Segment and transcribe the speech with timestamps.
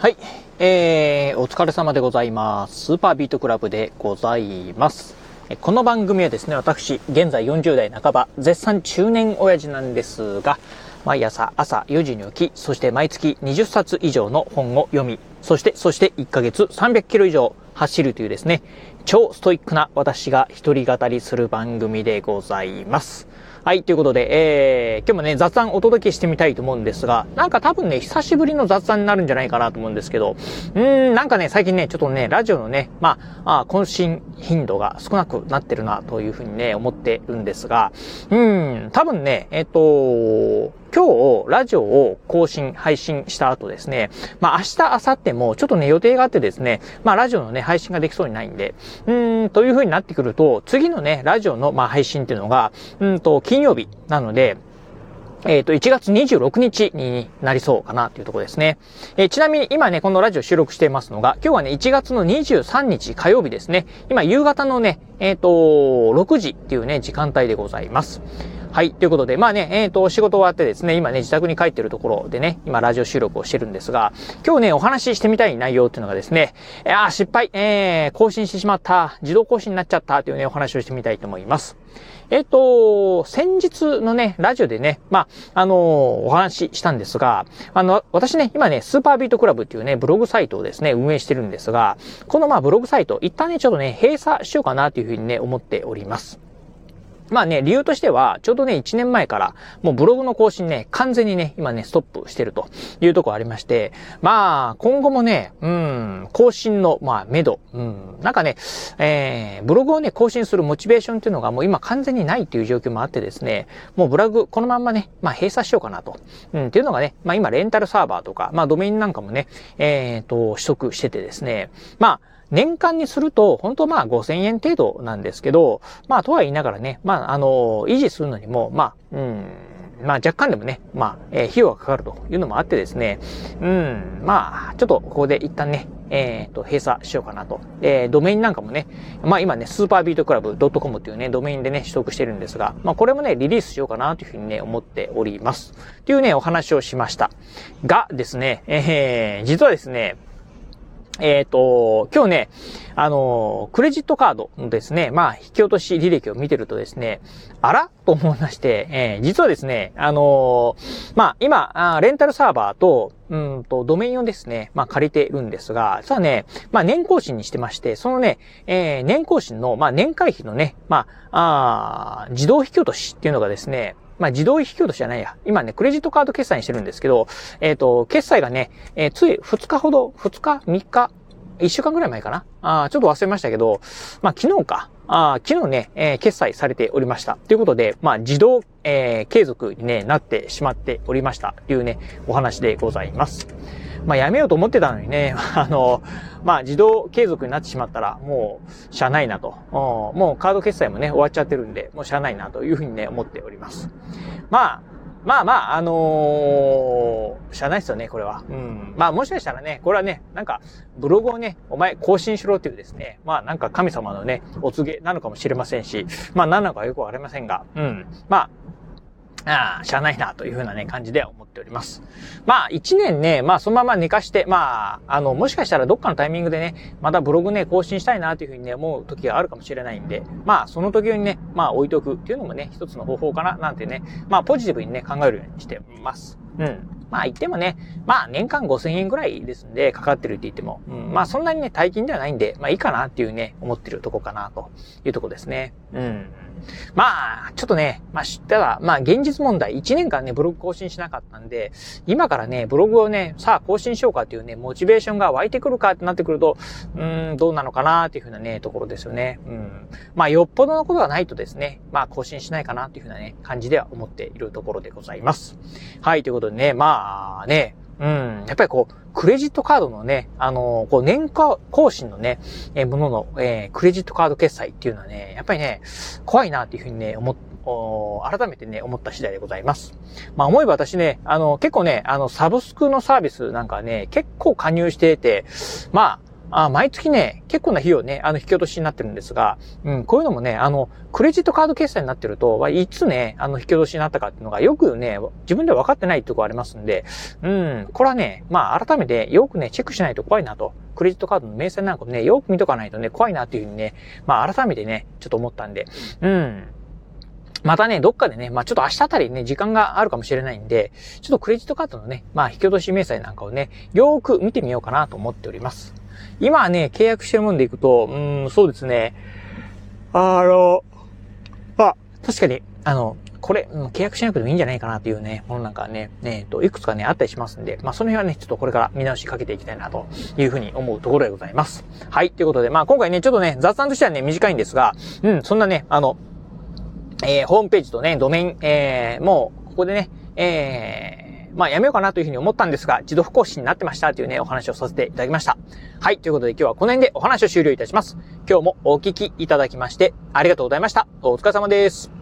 [0.00, 0.16] はい。
[0.60, 2.84] えー、お疲れ様でございます。
[2.84, 5.16] スーパービートクラブでございます。
[5.60, 10.56] この番組はですね、私、現在40代半ば、絶賛中年親父なんですが、
[11.04, 18.60] 毎朝朝4時に起き、そして毎月20冊以上の本を読み、そして、そして1ヶ月300キロ以上走るというですね、
[19.04, 23.28] 超ストイックな私が一人語りする番組でございます。
[23.64, 37.92] はい、ということで、えー、今日もね、雑談お届けしてみたいと思うんですが、なんか多分ね、久しぶりの雑談になるんじゃないかなと思うんですけど、うーん、なんかね、最近ね、ちょっとね、ラジオのね、まあ、あ更新頻度が少なくなってるな、というふうにね、思ってるんですが、
[38.30, 44.10] うーん、多分ね、えっ、と、今日、ラジオを更新、配信した後ですね、
[44.40, 48.74] まあ明日、明後日もちょっとね、予定があってですね、まあラジオのね、配信ができそうにないんで、
[49.06, 54.56] うーん、という風になってくると、次のね、ラジオの、まあ配信っていうのが、うんと、金曜日なので、
[55.44, 58.76] えっ、と、1月26日になりそうかなというところですね。
[59.16, 63.86] えーちなみに今ね、このラジオ収録していますのが、今日はね、1月の23日火曜日ですね。
[64.10, 68.20] 今、夕方のね、えっ、と、6時っていうね、時間帯でございます。
[68.78, 68.94] はい。
[68.94, 74.12] ということで、まあね、えっ、と、仕事終わってですね、今ね、自宅に帰ってるところでね、今、ラジオ収録をしてるんですが、
[74.46, 76.54] 今日ね、お話ししてみたい内容っていうのがですね、
[76.86, 81.76] いや失敗、えー、更新してしまった、自動更新になっちゃったというね、お話をしてみたいと思います。
[82.30, 96.38] えっ、と、先日のね、ラジオでね、まあ、あのーお話ししたんですが、あの、私ね、今ね、スーパービートクラブっていうね、ブログサイトをですね、運営してるんですが、このまあ、ブログサイト、一旦ね、ちょっとね、閉鎖しようかなというふうにね、思っております。
[97.30, 102.68] まあね、理由としては、ちょうどね、1年前から、もうブログの更新ね、完全にね、今ね、ストップしてると
[103.00, 108.56] いうところありまして、まあ、今後もね、うん、更新の、まあ、目処、うん、なんかね、
[108.98, 116.18] えー、ブログをね、更新するモチベーションっていうのがもう今完全にないっていう状況もあってですね、もうブログ、このまんまね、まあ、閉鎖しようかなと。
[116.52, 119.46] うん、っていうのがね、まあ今、レンタルサーバーとか、まあ、ドメインなんかもね、
[119.78, 129.46] えーと、取得しててですね、まあ、年間にすると、本当まあ5000円程度なんですけど、まあとは言いながらね、まああの、維持するのにも、まあ、うん、
[130.02, 133.18] まあ若干でもね、まあ、えー費用がかかるというのもあってですね、
[133.60, 137.60] うん、まあ、ちょっとここで一旦ね、えっ、と、閉鎖しようかなと。
[137.82, 138.86] えードメインなんかもね、
[139.22, 145.74] まあ今ね、スーパービートクラブ .com っていうね、ドメインでね、取得してるんですが、まあこれもね、リリースしようかなというふうにね、思っております。
[146.00, 147.30] っていうね、お話をしました。
[147.84, 150.16] がですね、えー実はですね、
[151.20, 152.48] えっ、と、今日ね、
[152.94, 157.20] あの、クレジットカードのですね、まあ、引き落とし履歴を見てるとですね、
[157.60, 157.90] あら？
[158.06, 160.76] と思いまして、えー実はですね、あの
[161.14, 175.36] まあ、今あ、レンタルサーバーと、うんと、ドメインをですね、まあ、借りてるんですが、実はね、まあ、年更新にしてまして、そのね、えー年更新の、まあ、年会費のね、まあ、あ自動引き落としっていうのがですね、まあ、自動引き落としじゃないや。
[175.44, 177.28] 今ね、クレジットカード決済にしてるんですけど、
[177.60, 181.10] えっ、と、決済がね、えーつい2日ほど、2日 ?3 日
[181.58, 183.80] 1週間ぐらい前かなあちょっと忘れましたけど、
[184.22, 184.90] まあ、昨日か。
[185.10, 187.38] あ昨日ね、えー決済されておりました。
[187.48, 191.54] ということで、まあ、自動、えー継続に、ね、なってしまっておりました。
[191.66, 193.48] というね、お話でございます。
[194.06, 196.02] まあ、やめようと思ってたのにね、 あの、
[196.44, 198.60] まあ、自動継続になってしまったら、も
[198.90, 199.54] う、しゃないなと。
[199.70, 203.90] もうカード決済もね、終わっちゃってるんで、もうしゃないなというふうにね、思っております。
[204.50, 204.80] まあ、
[205.24, 208.44] まあまあ、あのー、しゃないですよね、これは。
[208.48, 208.94] うん。
[208.96, 210.60] まあもしかしたらね、これはね、なんか、
[210.96, 218.06] ブログをね、お前更新しろっていうですね、まあなんか神様のね、お告げなのかもしれませんし、まあ何なのかよくわかりませんが、うん。
[218.28, 218.50] まあ、
[219.48, 222.02] ああ、しゃあないなというふうなね、感じでは思っております。
[222.46, 236.38] まあ、一年ね、まあ、そのまま寝かして、まあ、あの、もしかしたらどっかのタイミングでね、またブログね、更新したいなというふうにね、思う時があるかもしれないんで、まあ、その時にね、まあ、置いとくっていうのもね、一つの方法かな、なんてね、まあ、ポジティブにね、考えるようにしてます。
[236.58, 236.98] うん。
[237.10, 237.76] まあ、言ってもね、
[238.06, 244.70] まあ、年間5000円ぐらいですんで、かかってるって言っても、うん、まあ、そんなにね、大金ではないんで、まあ、いいかなっていうね、思ってるとこかな、と
[245.04, 245.72] いうとこですね。
[245.92, 246.26] うん。
[246.94, 251.72] まあ、ちょっとね、まあ、知ったら、まあ、現実問題、1年間ね、ブログ更新しなかったんで、
[252.06, 256.56] 今からね、ブログをね、さあ更新しようかっていうね、モチベーションが湧いてくるかってなってくると、
[256.96, 259.40] うーん、どうなのかなっていうふうなね、ところですよね。
[259.46, 259.88] うん。
[260.14, 265.58] まあ、よっぽどのことがないとですね、まあ、更新しないかなっていうふうなね、感じでは思っているところでございます。
[266.00, 272.38] はい、ということでね、まあね、うん、やっぱりこう、クレジットカードのね、あのこう、年間更新のね、
[272.74, 275.80] えーものの、えークレジットカード決済っていうのはね、やっぱりね、
[276.24, 277.36] 怖いなっていうふうにね、思っ
[277.70, 279.92] お改めてね、思った次第でございます。
[280.36, 285.44] まあ思えば私ね、あの、結構ね、あの、サブスクのサービスなんかね、結構加入してて、
[285.92, 286.18] ま
[286.50, 297.04] あ、毎月ね、結構な費用ね、あの、引き落としになってるんですが、うん、こういうのもね、あの、クレジットカード決済になってると、いつね、あの、引き落としになったかっていうのがよくね、自分では分かってないってとこありますんで、
[297.42, 300.72] うん、これはね、まあ、改めてよくね、チェックしないと怖いなと。
[300.94, 303.94] クレジットカードの明細なんかもね、よく見とかないとね、怖いなっていうふうにね、
[304.26, 305.86] まあ、改めてね、ちょっと思ったんで、
[306.20, 306.64] うん。
[307.62, 315.97] またね、どっかでね、まあちょっと明日あたりね、時間があるかもしれないんで、ちょっとクレジットカードのね、まあ引き落とし明細なんかをね、よーく見てみようかなと思っております。
[316.40, 318.16] 今はね、契約してるもんでいくと、う
[318.46, 319.14] ん、そうですね。
[320.12, 320.84] あの、
[321.76, 330.06] まあ、確かに、あの、これ、うん、契約しなくてもいいんじゃないかなっていうね、ものなんかね、えっ、と、いくつかね、あったりしますんで、まあ、その辺はね、ちょっとこれから見直しかけていきたいなと
[330.36, 331.84] いうふうに思うところでございます。
[332.10, 336.16] はい、ということで、まあ、今回ね、ちょっとね、雑談としてはね、短いんですが、うん、そんなね、あの、
[337.24, 341.27] えー、ホームページとね、ドメイン、えー、もう、ここでね、えー、
[341.58, 345.58] まあやめようかなというふうに思ったんですが、自動不更新になってましたというね、お話をさせていただきました。
[346.00, 348.16] はい、ということで今日はこの辺でお話を終了いたします。
[348.48, 351.08] 今日もお聞きいただきまして、ありがとうございました。
[351.20, 352.17] お疲れ様です。